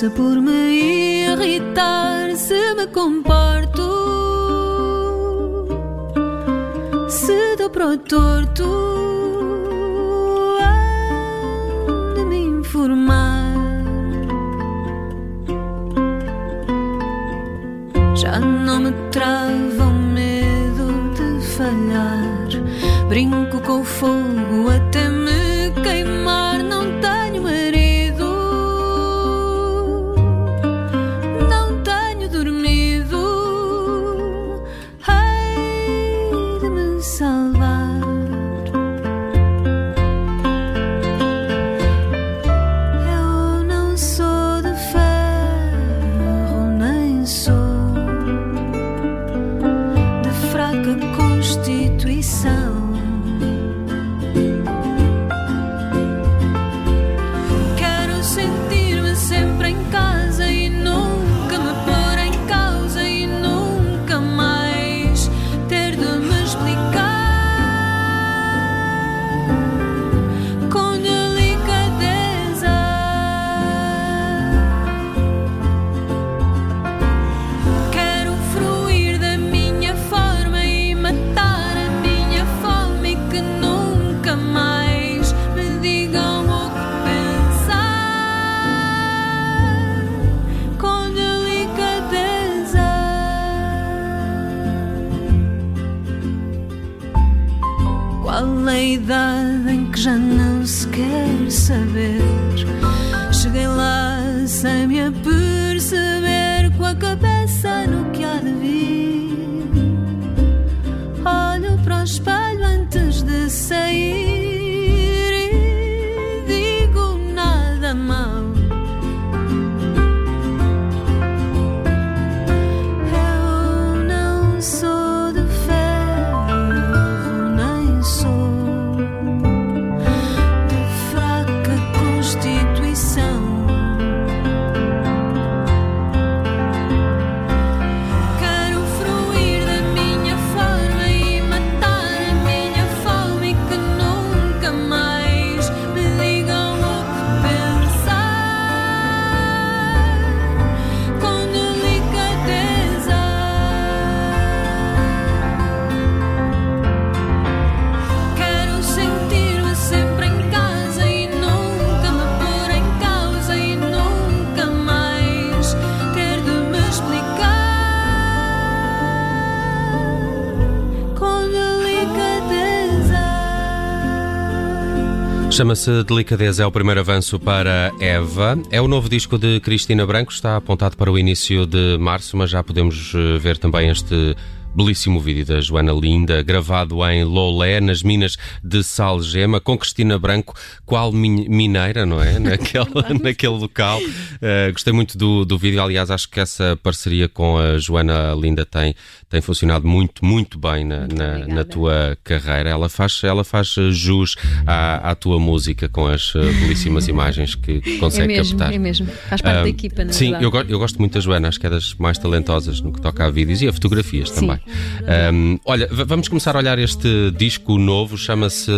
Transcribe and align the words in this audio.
Graça 0.00 0.10
por 0.10 0.40
me 0.40 1.26
irritar, 1.26 2.34
se 2.34 2.74
me 2.74 2.86
comporto, 2.86 3.82
se 7.08 7.56
dou 7.56 7.68
para 7.68 7.88
o 7.88 7.98
torto, 7.98 8.64
há 10.62 12.14
de 12.14 12.24
me 12.24 12.38
informar. 12.38 13.54
Já 18.14 18.38
não 18.38 18.80
me 18.80 18.92
trava 19.10 19.84
o 19.84 19.92
medo 19.92 21.12
de 21.14 21.46
falhar. 21.46 22.48
Brinco 23.08 23.60
com 23.60 23.80
o 23.80 23.84
fogo 23.84 24.70
até 24.70 25.08
me 25.10 25.39
Chama-se 175.60 176.02
Delicadeza, 176.04 176.62
é 176.62 176.66
o 176.66 176.72
primeiro 176.72 177.00
avanço 177.00 177.38
para 177.38 177.92
Eva. 178.00 178.58
É 178.70 178.80
o 178.80 178.88
novo 178.88 179.10
disco 179.10 179.36
de 179.36 179.60
Cristina 179.60 180.06
Branco, 180.06 180.32
está 180.32 180.56
apontado 180.56 180.96
para 180.96 181.12
o 181.12 181.18
início 181.18 181.66
de 181.66 181.98
março, 181.98 182.34
mas 182.34 182.48
já 182.48 182.64
podemos 182.64 183.12
eh, 183.14 183.36
ver 183.36 183.58
também 183.58 183.90
este 183.90 184.34
belíssimo 184.74 185.20
vídeo 185.20 185.44
da 185.44 185.60
Joana 185.60 185.92
Linda, 185.92 186.42
gravado 186.42 187.04
em 187.10 187.24
Lolé, 187.24 187.80
nas 187.80 188.02
minas 188.02 188.38
de 188.64 188.82
Salgema, 188.82 189.60
com 189.60 189.76
Cristina 189.76 190.18
Branco, 190.18 190.54
qual 190.86 191.12
min- 191.12 191.46
mineira, 191.48 192.06
não 192.06 192.22
é? 192.22 192.38
Naquele, 192.40 193.18
naquele 193.22 193.58
local. 193.58 194.00
Eh, 194.40 194.70
gostei 194.72 194.94
muito 194.94 195.18
do, 195.18 195.44
do 195.44 195.58
vídeo, 195.58 195.82
aliás, 195.82 196.10
acho 196.10 196.26
que 196.30 196.40
essa 196.40 196.78
parceria 196.82 197.28
com 197.28 197.58
a 197.58 197.76
Joana 197.78 198.32
Linda 198.34 198.64
tem, 198.64 198.94
tem 199.30 199.40
funcionado 199.40 199.86
muito, 199.86 200.24
muito 200.24 200.58
bem 200.58 200.84
na, 200.84 200.98
na, 200.98 201.04
obrigada. 201.04 201.54
na 201.54 201.64
tua 201.64 202.18
carreira. 202.24 202.68
Ela 202.70 202.88
faz, 202.88 203.20
ela 203.24 203.44
faz 203.44 203.74
eh, 203.78 203.90
jus 203.92 204.34
à, 204.66 205.10
à 205.10 205.14
tua 205.14 205.38
música 205.38 205.88
com 205.88 206.06
as 206.08 206.32
eh, 206.34 206.40
belíssimas 206.40 207.06
imagens 207.08 207.54
que 207.54 207.80
que 207.80 207.96
É 207.96 207.98
consegue 207.98 208.26
mesmo, 208.26 208.58
captar. 208.58 208.74
é 208.74 208.78
mesmo. 208.78 209.06
Faz 209.28 209.40
parte 209.40 209.56
Ah, 209.58 209.62
da 209.62 209.68
equipa, 209.68 210.04
na 210.04 210.12
Sim, 210.12 210.32
verdade. 210.32 210.56
eu, 210.68 210.70
eu 210.74 210.78
gosto 210.80 210.98
muito 210.98 211.14
da 211.14 211.20
Joana, 211.20 211.46
acho 211.48 211.60
que 211.60 211.66
é 211.66 211.70
das 211.70 211.94
mais 211.94 212.18
talentosas 212.18 212.80
no 212.80 212.92
que 212.92 213.00
toca 213.00 213.24
a 213.24 213.30
vídeos 213.30 213.62
e 213.62 213.68
a 213.68 213.72
fotografias 213.72 214.30
Sim. 214.30 214.46
também. 214.48 214.60
Ahm, 215.06 215.58
olha, 215.64 215.88
vamos 215.92 216.26
começar 216.26 216.56
a 216.56 216.58
olhar 216.58 216.78
este 216.80 217.30
disco 217.36 217.78
novo, 217.78 218.18
chama-se 218.18 218.70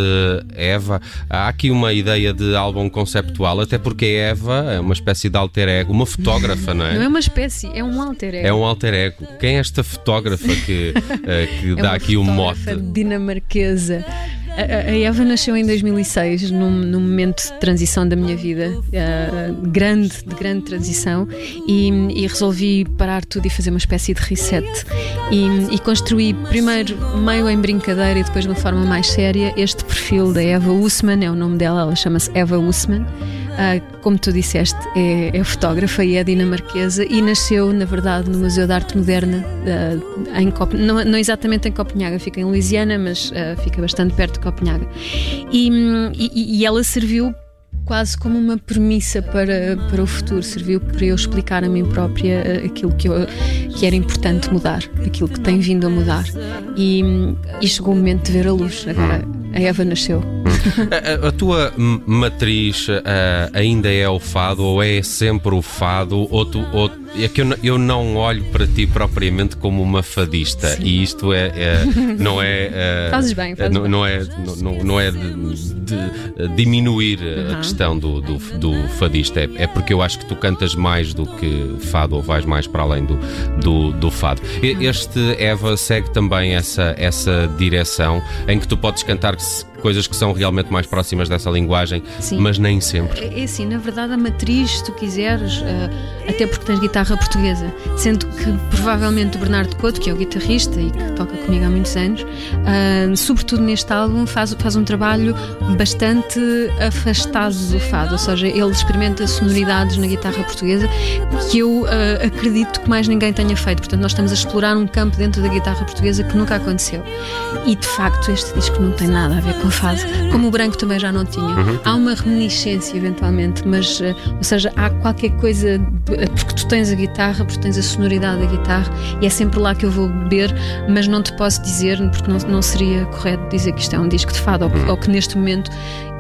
Eva. 0.54 1.00
Há 1.30 1.48
aqui 1.48 1.70
uma 1.70 1.92
ideia 1.94 2.32
de 2.34 2.54
álbum 2.54 2.88
conceptual, 2.90 3.60
até 3.60 3.78
porque 3.78 4.04
a 4.04 4.08
Eva 4.08 4.54
é 4.72 4.80
uma 4.80 4.92
espécie 4.92 5.30
de 5.30 5.36
alter 5.38 5.68
ego, 5.68 5.92
uma 5.92 6.04
fotógrafa, 6.06 6.74
não 6.74 6.84
é? 6.84 6.94
Não 6.96 7.02
é 7.02 7.08
uma 7.08 7.18
espécie, 7.20 7.70
é 7.74 7.82
um 7.82 8.00
alter 8.02 8.34
ego. 8.34 8.46
É 8.46 8.52
um 8.52 8.64
alter 8.64 8.92
ego. 8.92 9.26
Quem 9.40 9.56
é 9.56 9.58
esta 9.60 9.82
fotógrafa 9.82 10.41
que, 10.66 10.94
eh, 11.26 11.48
que 11.60 11.72
É 11.72 11.74
dá 11.76 11.92
aqui 11.92 12.16
o 12.16 12.24
mote? 12.24 12.60
fotógrafa 12.60 12.92
dinamarquesa. 12.92 14.04
A, 14.54 14.62
Eva 14.94 15.24
nasceu 15.24 15.56
em 15.56 15.64
2006, 15.64 16.50
num, 16.50 16.70
num 16.70 17.00
momento 17.00 17.42
de 17.42 17.58
transição 17.58 18.06
da 18.06 18.14
minha 18.14 18.36
vida, 18.36 18.70
eh, 18.92 19.50
grande, 19.62 20.10
de 20.26 20.34
grande 20.34 20.64
transição, 20.64 21.26
e, 21.66 21.88
e 21.88 22.26
resolvi 22.26 22.84
parar 22.98 23.24
tudo 23.24 23.46
e 23.46 23.50
fazer 23.50 23.70
uma 23.70 23.78
espécie 23.78 24.12
de 24.12 24.20
reset. 24.20 24.66
E, 25.30 25.74
e 25.74 25.78
construí 25.78 26.34
primeiro 26.50 26.94
meio 27.18 27.48
em 27.48 27.58
brincadeira 27.58 28.20
e 28.20 28.24
depois 28.24 28.44
de 28.44 28.50
uma 28.50 28.56
forma 28.56 28.84
mais 28.84 29.06
séria 29.06 29.54
este 29.56 29.82
perfil 29.84 30.34
da 30.34 30.42
Eva 30.42 30.70
Usman, 30.70 31.24
é 31.24 31.30
o 31.30 31.34
nome 31.34 31.56
dela, 31.56 31.80
ela 31.80 31.96
chama-se 31.96 32.30
Eva 32.34 32.58
Usman. 32.58 33.06
Ah, 33.58 33.80
como 34.00 34.18
tu 34.18 34.32
disseste, 34.32 34.78
é, 34.96 35.36
é 35.36 35.44
fotógrafa 35.44 36.02
e 36.04 36.16
é 36.16 36.24
dinamarquesa 36.24 37.04
e 37.04 37.20
nasceu, 37.20 37.72
na 37.72 37.84
verdade, 37.84 38.30
no 38.30 38.38
Museu 38.38 38.66
de 38.66 38.72
Arte 38.72 38.96
Moderna, 38.96 39.44
ah, 40.34 40.40
em 40.40 40.50
Cop 40.50 40.76
não, 40.76 41.04
não 41.04 41.18
exatamente 41.18 41.68
em 41.68 41.72
Copenhaga, 41.72 42.18
fica 42.18 42.40
em 42.40 42.44
Louisiana, 42.44 42.98
mas 42.98 43.30
ah, 43.36 43.54
fica 43.62 43.80
bastante 43.80 44.14
perto 44.14 44.34
de 44.34 44.40
Copenhaga. 44.40 44.86
E, 45.50 45.70
hum, 45.70 46.10
e- 46.14 46.58
e 46.58 46.64
ela 46.64 46.82
serviu 46.82 47.34
quase 47.84 48.16
como 48.16 48.38
uma 48.38 48.56
premissa 48.56 49.20
para, 49.20 49.76
para 49.90 50.02
o 50.02 50.06
futuro, 50.06 50.42
serviu 50.42 50.80
para 50.80 51.04
eu 51.04 51.14
explicar 51.14 51.62
a 51.64 51.68
mim 51.68 51.84
própria 51.84 52.64
aquilo 52.64 52.92
que, 52.94 53.08
eu, 53.08 53.14
que 53.76 53.84
era 53.84 53.94
importante 53.96 54.50
mudar, 54.52 54.82
aquilo 55.04 55.28
que 55.28 55.40
tem 55.40 55.58
vindo 55.58 55.86
a 55.86 55.90
mudar. 55.90 56.24
E, 56.76 57.02
e 57.60 57.66
chegou 57.68 57.92
o 57.92 57.96
momento 57.96 58.26
de 58.26 58.32
ver 58.32 58.46
a 58.46 58.52
luz. 58.52 58.86
Agora 58.88 59.22
a 59.52 59.60
Eva 59.60 59.84
nasceu. 59.84 60.22
A, 60.90 61.28
a, 61.28 61.32
tua 61.32 61.72
matriz 62.06 62.88
uh, 62.88 63.02
ainda 63.52 63.92
é 63.92 64.08
o 64.08 64.20
fado 64.20 64.64
ou 64.64 64.82
é 64.82 65.02
sempre 65.02 65.54
o 65.54 65.62
fado? 65.62 66.26
Ou, 66.30 66.44
tu, 66.44 66.64
ou 66.72 66.88
é 67.16 67.28
que 67.28 67.40
eu, 67.40 67.58
eu 67.62 67.78
não 67.78 68.16
olho 68.16 68.44
para 68.44 68.66
ti 68.66 68.86
propriamente 68.86 69.56
como 69.56 69.82
uma 69.82 70.02
fadista. 70.02 70.68
Sim. 70.68 70.82
e 70.82 71.02
isto 71.02 71.32
é, 71.32 71.52
é 71.54 71.84
não 72.18 72.42
é 72.42 73.08
uh, 73.08 73.10
fazes 73.10 73.32
bem, 73.32 73.54
fazes 73.54 73.72
não, 73.72 73.82
bem. 73.82 73.90
não 73.90 74.06
é 74.06 74.20
não, 74.62 74.84
não 74.84 75.00
é 75.00 75.10
de, 75.10 75.34
de 75.84 76.48
diminuir 76.56 77.18
a 77.52 77.56
questão 77.56 77.98
do, 77.98 78.20
do, 78.20 78.38
do 78.58 78.88
fadista. 78.98 79.40
É, 79.40 79.48
é, 79.56 79.66
porque 79.66 79.92
eu 79.92 80.02
acho 80.02 80.18
que 80.18 80.26
tu 80.26 80.36
cantas 80.36 80.74
mais 80.74 81.12
do 81.14 81.26
que 81.26 81.76
fado 81.80 82.16
ou 82.16 82.22
vais 82.22 82.44
mais 82.44 82.66
para 82.66 82.82
além 82.82 83.04
do, 83.04 83.18
do, 83.60 83.92
do 83.92 84.10
fado. 84.10 84.42
Este 84.62 85.36
Eva 85.38 85.76
segue 85.76 86.10
também 86.10 86.54
essa 86.54 86.94
essa 86.96 87.50
direção 87.58 88.22
em 88.48 88.58
que 88.58 88.66
tu 88.66 88.76
podes 88.76 89.02
cantar 89.02 89.36
coisas 89.82 90.06
que 90.06 90.16
são 90.16 90.32
realmente 90.32 90.72
mais 90.72 90.86
próximas 90.86 91.28
dessa 91.28 91.50
linguagem, 91.50 92.02
Sim. 92.20 92.38
mas 92.38 92.58
nem 92.58 92.80
sempre. 92.80 93.20
É, 93.20 93.40
é 93.40 93.44
assim, 93.44 93.66
na 93.66 93.78
verdade, 93.78 94.12
a 94.12 94.16
matriz, 94.16 94.78
se 94.78 94.84
tu 94.84 94.92
quiseres, 94.92 95.58
uh, 95.58 96.26
até 96.28 96.46
porque 96.46 96.64
tens 96.64 96.78
guitarra 96.78 97.16
portuguesa, 97.16 97.74
sendo 97.98 98.26
que 98.26 98.52
provavelmente 98.70 99.36
o 99.36 99.40
Bernardo 99.40 99.74
Couto, 99.76 100.00
que 100.00 100.08
é 100.08 100.12
o 100.12 100.16
guitarrista 100.16 100.80
e 100.80 100.90
que 100.90 101.12
toca 101.12 101.36
comigo 101.36 101.64
há 101.64 101.68
muitos 101.68 101.94
anos, 101.96 102.22
uh, 102.22 103.16
sobretudo 103.16 103.62
neste 103.62 103.92
álbum, 103.92 104.24
faz, 104.24 104.54
faz 104.54 104.76
um 104.76 104.84
trabalho 104.84 105.34
bastante 105.76 106.40
afastado 106.80 107.54
do 107.54 107.80
fado, 107.80 108.12
ou 108.12 108.18
seja, 108.18 108.46
ele 108.46 108.70
experimenta 108.70 109.26
sonoridades 109.26 109.96
na 109.96 110.06
guitarra 110.06 110.44
portuguesa 110.44 110.88
que 111.50 111.58
eu 111.58 111.82
uh, 111.82 111.86
acredito 112.24 112.80
que 112.80 112.88
mais 112.88 113.08
ninguém 113.08 113.32
tenha 113.32 113.56
feito. 113.56 113.78
Portanto, 113.78 114.00
nós 114.00 114.12
estamos 114.12 114.30
a 114.30 114.34
explorar 114.34 114.76
um 114.76 114.86
campo 114.86 115.16
dentro 115.16 115.42
da 115.42 115.48
guitarra 115.48 115.84
portuguesa 115.84 116.22
que 116.22 116.36
nunca 116.36 116.56
aconteceu. 116.56 117.02
E 117.66 117.74
de 117.74 117.86
facto, 117.86 118.30
este 118.30 118.54
disco 118.54 118.80
não 118.80 118.92
tem 118.92 119.08
nada 119.08 119.38
a 119.38 119.40
ver 119.40 119.54
com 119.54 119.71
fase, 119.72 120.06
como 120.30 120.48
o 120.48 120.50
branco 120.50 120.76
também 120.76 120.98
já 120.98 121.10
não 121.10 121.24
tinha. 121.24 121.44
Uhum. 121.44 121.78
Há 121.84 121.94
uma 121.94 122.14
reminiscência, 122.14 122.96
eventualmente, 122.96 123.66
mas, 123.66 124.00
uh, 124.00 124.14
ou 124.36 124.44
seja, 124.44 124.72
há 124.76 124.90
qualquer 124.90 125.30
coisa, 125.32 125.78
de, 125.78 125.84
uh, 126.14 126.30
porque 126.30 126.54
tu 126.54 126.68
tens 126.68 126.90
a 126.90 126.94
guitarra, 126.94 127.44
porque 127.44 127.60
tens 127.60 127.78
a 127.78 127.82
sonoridade 127.82 128.40
da 128.40 128.46
guitarra, 128.46 128.92
e 129.20 129.26
é 129.26 129.30
sempre 129.30 129.58
lá 129.58 129.74
que 129.74 129.86
eu 129.86 129.90
vou 129.90 130.08
beber, 130.08 130.54
mas 130.88 131.08
não 131.08 131.22
te 131.22 131.32
posso 131.36 131.62
dizer, 131.62 131.98
porque 132.10 132.30
não, 132.30 132.38
não 132.48 132.62
seria 132.62 133.04
correto 133.06 133.48
dizer 133.48 133.72
que 133.72 133.80
isto 133.80 133.96
é 133.96 133.98
um 133.98 134.08
disco 134.08 134.32
de 134.32 134.38
fado, 134.38 134.64
ou, 134.64 134.70
uhum. 134.70 134.90
ou 134.90 134.96
que 134.96 135.10
neste 135.10 135.36
momento 135.36 135.70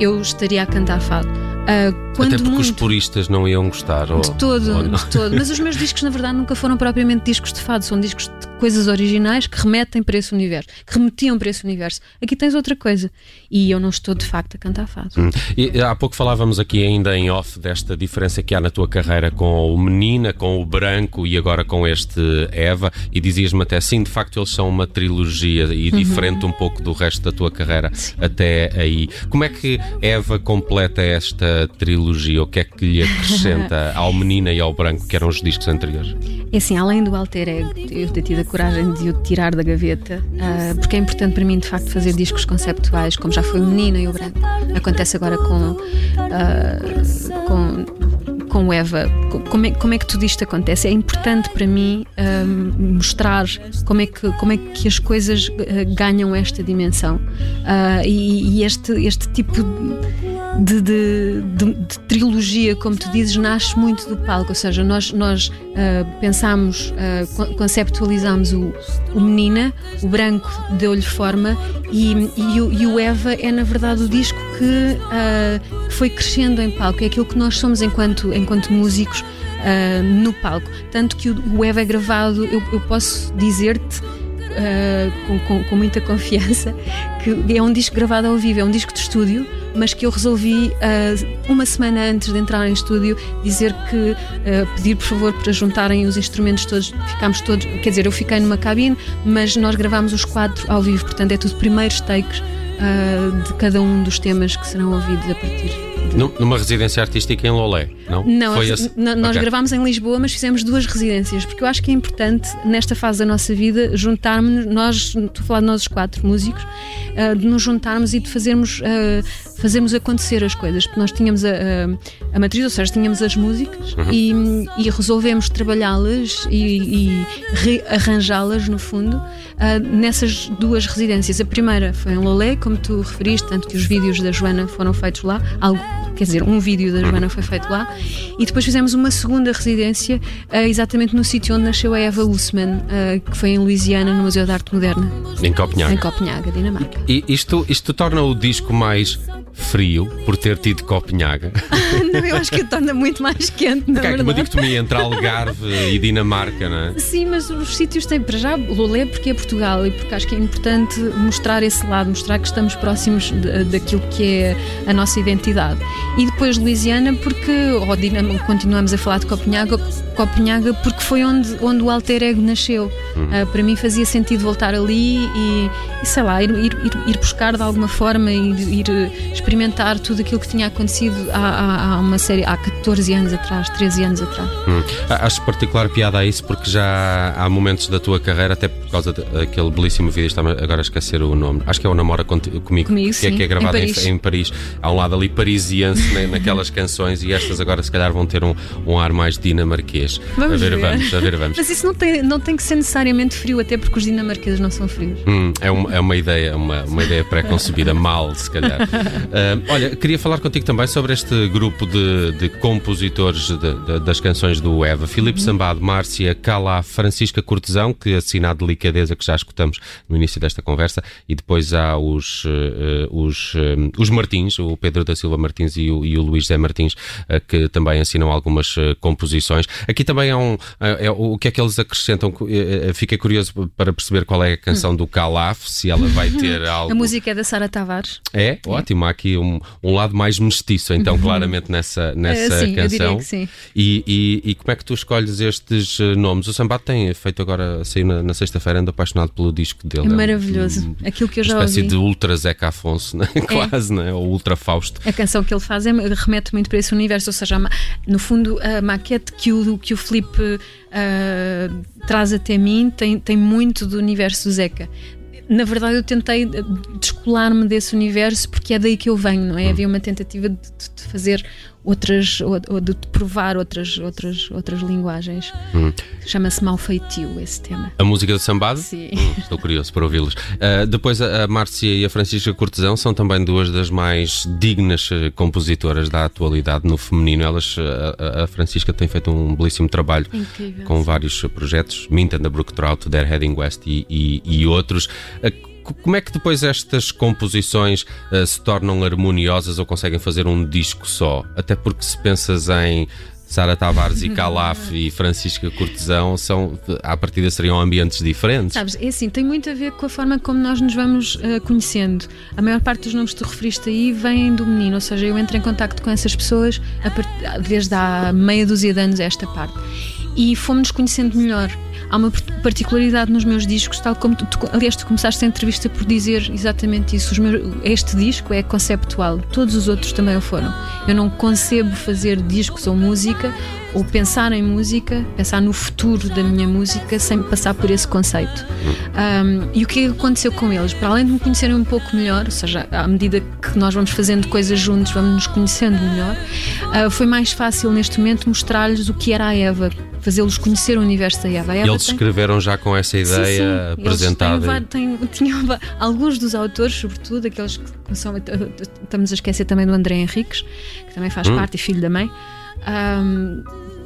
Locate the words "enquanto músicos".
78.32-79.24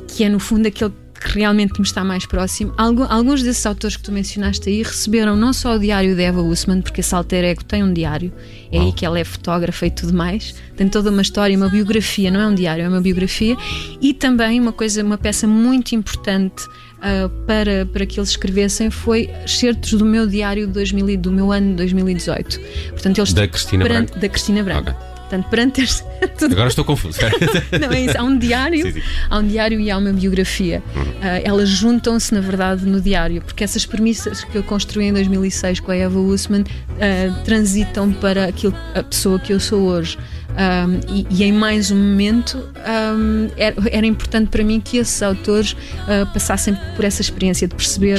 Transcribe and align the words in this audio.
que 0.09 0.25
é 0.25 0.28
no 0.28 0.38
fundo 0.38 0.66
aquele 0.66 0.92
que 1.21 1.38
realmente 1.38 1.78
me 1.78 1.87
está 1.87 2.04
mais 2.04 2.26
próximo. 2.26 2.73
Alguns 2.76 3.42
desses 3.42 3.64
autores 3.66 3.97
que 3.97 4.02
tu 4.02 4.12
mencionaste 4.12 4.68
aí 4.68 4.83
receberam 4.83 5.37
não 5.37 5.52
só 5.52 5.75
o 5.75 5.78
diário 5.78 6.14
de 6.14 6.23
Eva 6.23 6.42
Usman, 6.42 6.83
porque 6.83 7.00
esse 7.00 7.14
alter 7.14 7.45
ego 7.45 7.64
tem 7.64 7.83
um 7.83 7.92
diário, 7.92 8.33
é 8.71 8.78
aí 8.78 8.92
que 8.92 9.04
ela 9.04 9.18
é 9.18 9.25
fotógrafa 9.25 9.87
e 9.87 9.90
tudo 9.90 10.12
mais, 10.12 10.54
tem 10.76 10.88
toda 10.88 11.11
uma 11.11 11.23
história, 11.23 11.56
uma 11.56 11.68
biografia, 11.68 12.30
não 12.30 12.40
é 12.40 12.47
um 12.47 12.54
diário, 12.54 12.85
é 12.85 12.88
uma 12.88 13.00
biografia, 13.00 13.56
e 14.00 14.12
também 14.12 14.61
uma 14.61 14.73
coisa, 14.73 15.02
uma 15.02 15.18
peça 15.18 15.47
muito 15.47 15.95
importante 15.95 16.64
uh, 16.64 17.28
para, 17.47 17.87
para 17.87 18.06
que 18.06 18.18
eles 18.18 18.30
escrevessem 18.30 18.90
foi 18.90 19.30
excertos 19.45 19.92
do 19.92 20.04
meu 20.04 20.26
diário 20.26 20.66
de 20.66 20.73
2000, 20.73 21.16
do 21.18 21.33
meu 21.33 21.50
ano 21.50 21.71
de 21.71 21.76
2018. 21.76 22.61
Portanto, 22.90 23.18
eles 23.18 23.33
da 23.33 23.49
Cristina 23.49 23.85
Branco. 23.85 24.18
Da 24.18 24.28
Cristina 24.28 24.62
Branco. 24.62 24.90
Okay. 24.90 25.15
Portanto, 25.28 25.49
perante 25.49 25.83
este... 25.83 26.04
Agora 26.45 26.68
estou 26.68 26.85
confuso. 26.85 27.18
não, 27.80 27.90
é 27.90 28.00
isso. 28.00 28.16
Há 28.16 28.23
um 28.23 28.38
diário, 28.38 28.87
sim, 28.87 28.92
sim. 28.92 29.02
há 29.28 29.38
um 29.38 29.47
diário 29.47 29.80
e 29.80 29.90
há 29.90 29.99
uma 29.99 30.12
biografia. 30.12 30.83
Uhum. 30.95 31.02
Uh, 31.02 31.42
elas 31.42 31.68
juntam-se, 31.68 32.33
na 32.33 32.40
verdade, 32.40 32.87
no 32.87 33.00
diário, 33.00 33.42
porque 33.42 33.64
essas 33.64 33.85
premissas 33.85 34.45
que 34.45 34.56
eu 34.56 34.62
construí 34.62 35.06
em 35.06 35.12
2006 35.12 35.80
com 35.80 35.90
a 35.90 35.97
Eva 35.97 36.18
Usman 36.18 36.62
uh, 36.62 37.45
transitam 37.45 38.12
para 38.12 38.45
aquilo, 38.45 38.75
a 38.95 39.02
pessoa 39.02 39.38
que 39.38 39.52
eu 39.52 39.59
sou 39.59 39.83
hoje. 39.83 40.16
Um, 40.56 41.00
e, 41.14 41.26
e, 41.28 41.44
em 41.44 41.52
mais 41.52 41.90
um 41.90 41.96
momento 41.96 42.56
um, 42.56 43.50
era, 43.58 43.76
era, 43.90 44.06
importante 44.06 44.48
para 44.48 44.64
mim 44.64 44.80
que 44.80 44.96
esses 44.96 45.22
autores 45.22 45.72
uh, 45.72 46.25
passassem 46.32 46.75
por 46.94 47.04
essa 47.04 47.20
experiência 47.20 47.68
de 47.68 47.75
perceber 47.75 48.18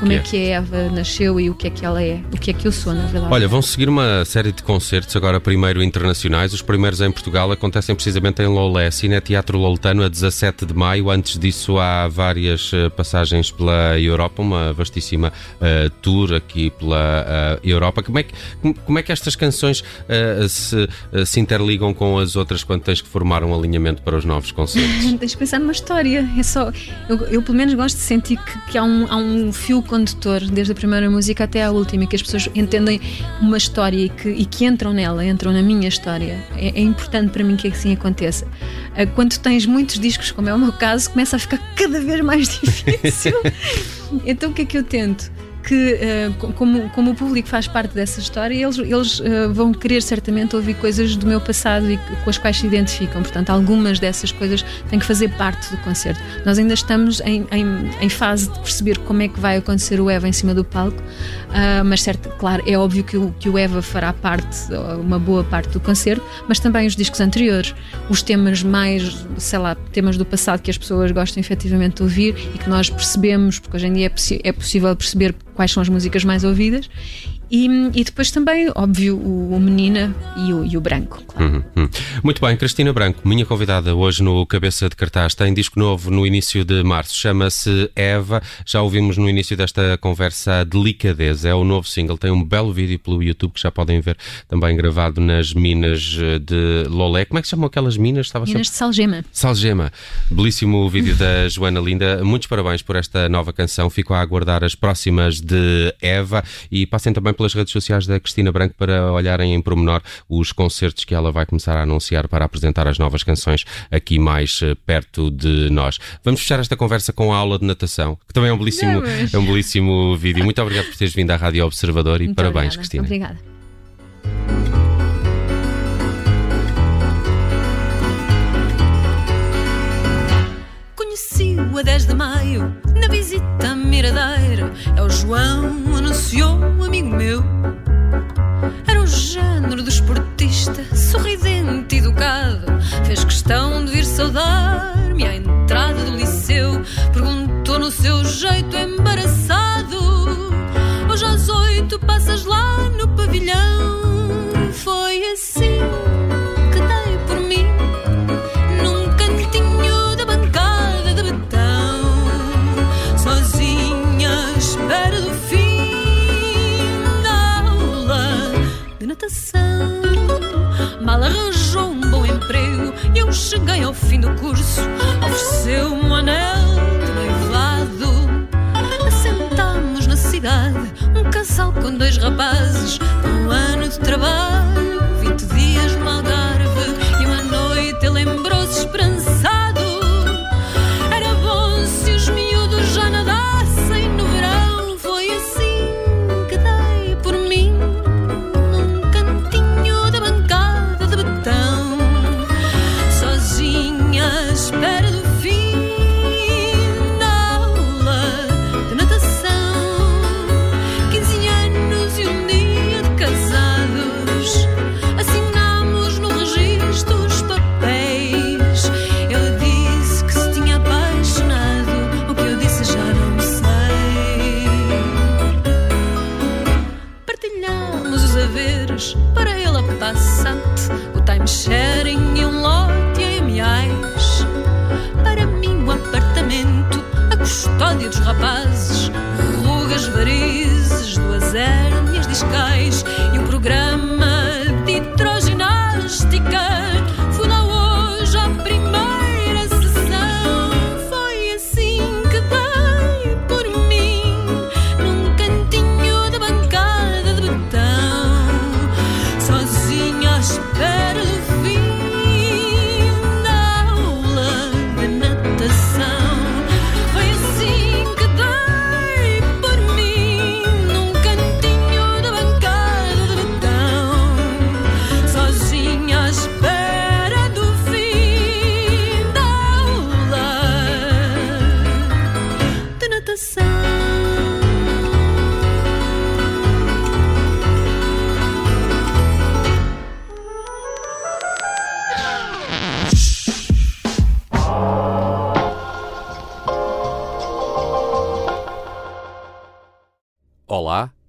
como 0.00 0.10
é. 0.10 0.14
é 0.14 0.18
que 0.20 0.36
a 0.36 0.56
Eva 0.56 0.88
nasceu 0.88 1.38
e 1.38 1.50
o 1.50 1.54
que 1.54 1.66
é 1.66 1.70
que 1.70 1.84
ela 1.84 2.02
é, 2.02 2.22
o 2.32 2.38
que 2.38 2.50
é 2.50 2.54
que 2.54 2.66
eu 2.66 2.72
sou, 2.72 2.94
na 2.94 3.04
verdade. 3.04 3.30
Olha, 3.30 3.46
vão 3.46 3.60
seguir 3.60 3.90
uma 3.90 4.24
série 4.24 4.52
de 4.52 4.62
concertos 4.62 5.14
agora 5.16 5.38
primeiro 5.38 5.82
internacionais. 5.82 6.54
Os 6.54 6.62
primeiros 6.62 7.02
em 7.02 7.10
Portugal 7.10 7.52
acontecem 7.52 7.94
precisamente 7.94 8.40
em 8.40 8.46
Loulé, 8.46 8.90
Cine 8.90 9.20
Teatro 9.20 9.58
Loletano, 9.58 10.02
a 10.02 10.08
17 10.08 10.64
de 10.64 10.72
maio. 10.72 11.10
Antes 11.10 11.38
disso 11.38 11.78
há 11.78 12.08
várias 12.08 12.72
uh, 12.72 12.90
passagens 12.96 13.50
pela 13.50 14.00
Europa, 14.00 14.40
uma 14.40 14.72
vastíssima 14.72 15.30
uh, 15.60 15.90
tour 16.00 16.32
aqui 16.32 16.70
pela 16.70 17.60
Europa. 17.62 18.02
Como 18.02 18.18
é, 18.18 18.22
que, 18.22 18.32
como 18.86 18.98
é 18.98 19.02
que 19.02 19.12
estas 19.12 19.36
canções 19.36 19.84
se, 20.48 20.88
se 21.26 21.40
interligam 21.40 21.65
interligam 21.66 21.92
com 21.92 22.18
as 22.18 22.36
outras 22.36 22.62
quando 22.62 22.82
tens 22.82 23.00
que 23.00 23.08
formar 23.08 23.42
um 23.42 23.54
alinhamento 23.54 24.02
para 24.02 24.16
os 24.16 24.24
novos 24.24 24.52
concertos? 24.52 25.12
tens 25.18 25.32
de 25.32 25.36
pensar 25.36 25.58
numa 25.58 25.72
história. 25.72 26.28
É 26.38 26.42
só, 26.42 26.70
eu, 27.08 27.16
eu, 27.26 27.42
pelo 27.42 27.58
menos 27.58 27.74
gosto 27.74 27.96
de 27.96 28.02
sentir 28.02 28.38
que, 28.38 28.72
que 28.72 28.78
há, 28.78 28.84
um, 28.84 29.06
há, 29.10 29.16
um, 29.16 29.52
fio 29.52 29.82
condutor 29.82 30.40
desde 30.40 30.72
a 30.72 30.74
primeira 30.74 31.10
música 31.10 31.44
até 31.44 31.64
à 31.64 31.70
última 31.70 32.04
e 32.04 32.06
que 32.06 32.16
as 32.16 32.22
pessoas 32.22 32.48
entendem 32.54 33.00
uma 33.40 33.56
história 33.56 33.96
e 33.96 34.08
que, 34.08 34.28
e 34.28 34.46
que 34.46 34.64
entram 34.64 34.92
nela, 34.92 35.24
entram 35.24 35.52
na 35.52 35.62
minha 35.62 35.88
história. 35.88 36.44
É, 36.56 36.68
é 36.68 36.80
importante 36.80 37.30
para 37.30 37.44
mim 37.44 37.56
que 37.56 37.68
assim 37.68 37.92
aconteça. 37.92 38.46
Ah, 38.94 39.06
quando 39.06 39.36
tens 39.38 39.66
muitos 39.66 39.98
discos, 39.98 40.30
como 40.30 40.48
é 40.48 40.54
o 40.54 40.58
meu 40.58 40.72
caso, 40.72 41.10
começa 41.10 41.36
a 41.36 41.38
ficar 41.38 41.58
cada 41.74 42.00
vez 42.00 42.20
mais 42.20 42.48
difícil. 42.60 43.34
então 44.24 44.50
o 44.50 44.54
que 44.54 44.62
é 44.62 44.64
que 44.64 44.78
eu 44.78 44.84
tento? 44.84 45.30
Que, 45.66 45.94
uh, 45.94 46.52
como, 46.52 46.88
como 46.90 47.10
o 47.10 47.14
público 47.14 47.48
faz 47.48 47.66
parte 47.66 47.92
dessa 47.92 48.20
história, 48.20 48.54
eles, 48.54 48.78
eles 48.78 49.18
uh, 49.18 49.52
vão 49.52 49.74
querer 49.74 50.00
certamente 50.00 50.54
ouvir 50.54 50.74
coisas 50.74 51.16
do 51.16 51.26
meu 51.26 51.40
passado 51.40 51.90
e 51.90 51.98
com 52.22 52.30
as 52.30 52.38
quais 52.38 52.58
se 52.58 52.66
identificam. 52.68 53.20
Portanto, 53.20 53.50
algumas 53.50 53.98
dessas 53.98 54.30
coisas 54.30 54.64
têm 54.88 55.00
que 55.00 55.04
fazer 55.04 55.28
parte 55.30 55.68
do 55.72 55.76
concerto. 55.78 56.22
Nós 56.44 56.56
ainda 56.56 56.72
estamos 56.72 57.20
em, 57.22 57.44
em, 57.50 57.90
em 58.00 58.08
fase 58.08 58.48
de 58.48 58.60
perceber 58.60 58.98
como 58.98 59.22
é 59.22 59.28
que 59.28 59.40
vai 59.40 59.56
acontecer 59.56 60.00
o 60.00 60.08
Eva 60.08 60.28
em 60.28 60.32
cima 60.32 60.54
do 60.54 60.64
palco, 60.64 60.98
uh, 60.98 61.84
mas 61.84 62.00
certo, 62.00 62.28
claro, 62.38 62.62
é 62.64 62.78
óbvio 62.78 63.02
que 63.02 63.16
o, 63.16 63.34
que 63.40 63.48
o 63.48 63.58
Eva 63.58 63.82
fará 63.82 64.12
parte, 64.12 64.72
uma 65.00 65.18
boa 65.18 65.42
parte 65.42 65.70
do 65.70 65.80
concerto, 65.80 66.24
mas 66.46 66.60
também 66.60 66.86
os 66.86 66.94
discos 66.94 67.20
anteriores, 67.20 67.74
os 68.08 68.22
temas 68.22 68.62
mais, 68.62 69.26
sei 69.36 69.58
lá, 69.58 69.74
temas 69.92 70.16
do 70.16 70.24
passado 70.24 70.62
que 70.62 70.70
as 70.70 70.78
pessoas 70.78 71.10
gostam 71.10 71.40
efetivamente 71.40 71.96
de 71.96 72.02
ouvir 72.04 72.36
e 72.54 72.58
que 72.58 72.70
nós 72.70 72.88
percebemos, 72.88 73.58
porque 73.58 73.76
hoje 73.76 73.86
em 73.88 73.92
dia 73.92 74.06
é, 74.06 74.48
é 74.48 74.52
possível 74.52 74.94
perceber 74.94 75.34
quais 75.56 75.72
são 75.72 75.82
as 75.82 75.88
músicas 75.88 76.22
mais 76.24 76.44
ouvidas 76.44 76.88
E, 77.50 77.66
e 77.94 78.04
depois 78.04 78.30
também, 78.30 78.70
óbvio, 78.74 79.16
o, 79.16 79.54
o 79.54 79.60
menina 79.60 80.14
e 80.36 80.52
o, 80.52 80.64
e 80.64 80.76
o 80.76 80.80
branco. 80.80 81.22
Claro. 81.26 81.52
Uhum, 81.54 81.62
uhum. 81.76 81.88
Muito 82.22 82.40
bem, 82.40 82.56
Cristina 82.56 82.92
Branco, 82.92 83.26
minha 83.26 83.46
convidada 83.46 83.94
hoje 83.94 84.22
no 84.22 84.44
Cabeça 84.46 84.88
de 84.88 84.96
Cartaz, 84.96 85.34
tem 85.34 85.54
disco 85.54 85.78
novo 85.78 86.10
no 86.10 86.26
início 86.26 86.64
de 86.64 86.82
março, 86.82 87.14
chama-se 87.16 87.90
Eva. 87.94 88.42
Já 88.64 88.82
ouvimos 88.82 89.16
no 89.16 89.28
início 89.28 89.56
desta 89.56 89.96
conversa 89.98 90.60
a 90.60 90.64
Delicadeza, 90.64 91.48
é 91.48 91.54
o 91.54 91.64
novo 91.64 91.86
single, 91.86 92.18
tem 92.18 92.30
um 92.30 92.42
belo 92.42 92.72
vídeo 92.72 92.98
pelo 92.98 93.22
YouTube 93.22 93.52
que 93.52 93.60
já 93.60 93.70
podem 93.70 94.00
ver, 94.00 94.16
também 94.48 94.76
gravado 94.76 95.20
nas 95.20 95.54
minas 95.54 96.16
eh, 96.20 96.38
de 96.40 96.88
Lolé. 96.88 97.24
Como 97.24 97.38
é 97.38 97.42
que 97.42 97.46
se 97.46 97.52
chamam 97.52 97.66
aquelas 97.66 97.96
minas? 97.96 98.26
Estava 98.26 98.44
minas 98.44 98.68
de 98.68 98.74
Salgema. 98.74 99.24
Salgema. 99.32 99.92
Belíssimo 100.30 100.88
vídeo 100.88 101.14
da 101.14 101.48
Joana 101.50 101.78
Linda. 101.78 102.24
Muitos 102.24 102.48
parabéns 102.48 102.82
por 102.82 102.96
esta 102.96 103.28
nova 103.28 103.52
canção. 103.52 103.88
Fico 103.88 104.14
a 104.14 104.20
aguardar 104.20 104.64
as 104.64 104.74
próximas 104.74 105.40
de 105.40 105.94
Eva 106.00 106.42
e 106.70 106.86
passem 106.86 107.12
também 107.12 107.35
pelas 107.36 107.54
redes 107.54 107.72
sociais 107.72 108.06
da 108.06 108.18
Cristina 108.18 108.50
Branco 108.50 108.74
para 108.76 109.12
olharem 109.12 109.54
em 109.54 109.60
promenor 109.60 110.02
os 110.28 110.52
concertos 110.52 111.04
que 111.04 111.14
ela 111.14 111.30
vai 111.30 111.46
começar 111.46 111.76
a 111.76 111.82
anunciar 111.82 112.28
para 112.28 112.44
apresentar 112.44 112.88
as 112.88 112.98
novas 112.98 113.22
canções 113.22 113.64
aqui 113.90 114.18
mais 114.18 114.60
eh, 114.62 114.74
perto 114.86 115.30
de 115.30 115.70
nós. 115.70 115.98
Vamos 116.24 116.40
fechar 116.40 116.58
esta 116.60 116.76
conversa 116.76 117.12
com 117.12 117.32
a 117.32 117.36
aula 117.36 117.58
de 117.58 117.64
natação, 117.64 118.18
que 118.26 118.32
também 118.32 118.50
é 118.50 118.52
um 118.52 118.58
belíssimo, 118.58 119.02
é 119.32 119.38
um 119.38 119.44
belíssimo 119.44 120.16
vídeo. 120.16 120.44
Muito 120.44 120.60
obrigado 120.60 120.86
por 120.86 120.96
teres 120.96 121.14
vindo 121.14 121.30
à 121.30 121.36
Rádio 121.36 121.64
Observador 121.64 122.20
e 122.20 122.24
Muito 122.24 122.36
parabéns, 122.36 122.74
obrigada. 122.74 122.78
Cristina. 122.78 123.04
Obrigada. 123.04 123.55
A 131.78 131.82
10 131.82 132.06
de 132.06 132.14
maio, 132.14 132.74
na 132.94 133.08
visita 133.08 133.74
Miradeira. 133.74 134.72
É 134.96 135.02
o 135.02 135.10
João, 135.10 135.66
anunciou 135.96 136.58
um 136.58 136.84
amigo 136.84 137.08
meu. 137.08 137.44
Era 138.86 139.02
o 139.02 139.06
género 139.06 139.82
do 139.82 139.88
esportista, 139.88 140.84
sorridente 140.94 141.96
e 141.96 141.98
educado. 141.98 142.66
Fez 143.04 143.24
questão 143.24 143.84
de 143.84 143.92
vir 143.92 144.04
saudar-me 144.04 145.26
à 145.26 145.36
entrada 145.36 146.02
do 146.04 146.16
liceu. 146.16 146.82
Perguntou 147.12 147.78
no 147.78 147.90
seu 147.90 148.24
jeito 148.24 148.75
com 181.82 181.96
dois 181.96 182.16
rapazes 182.16 182.98
um 183.24 183.50
ano 183.50 183.88
de 183.88 183.98
trabalho, 184.00 184.55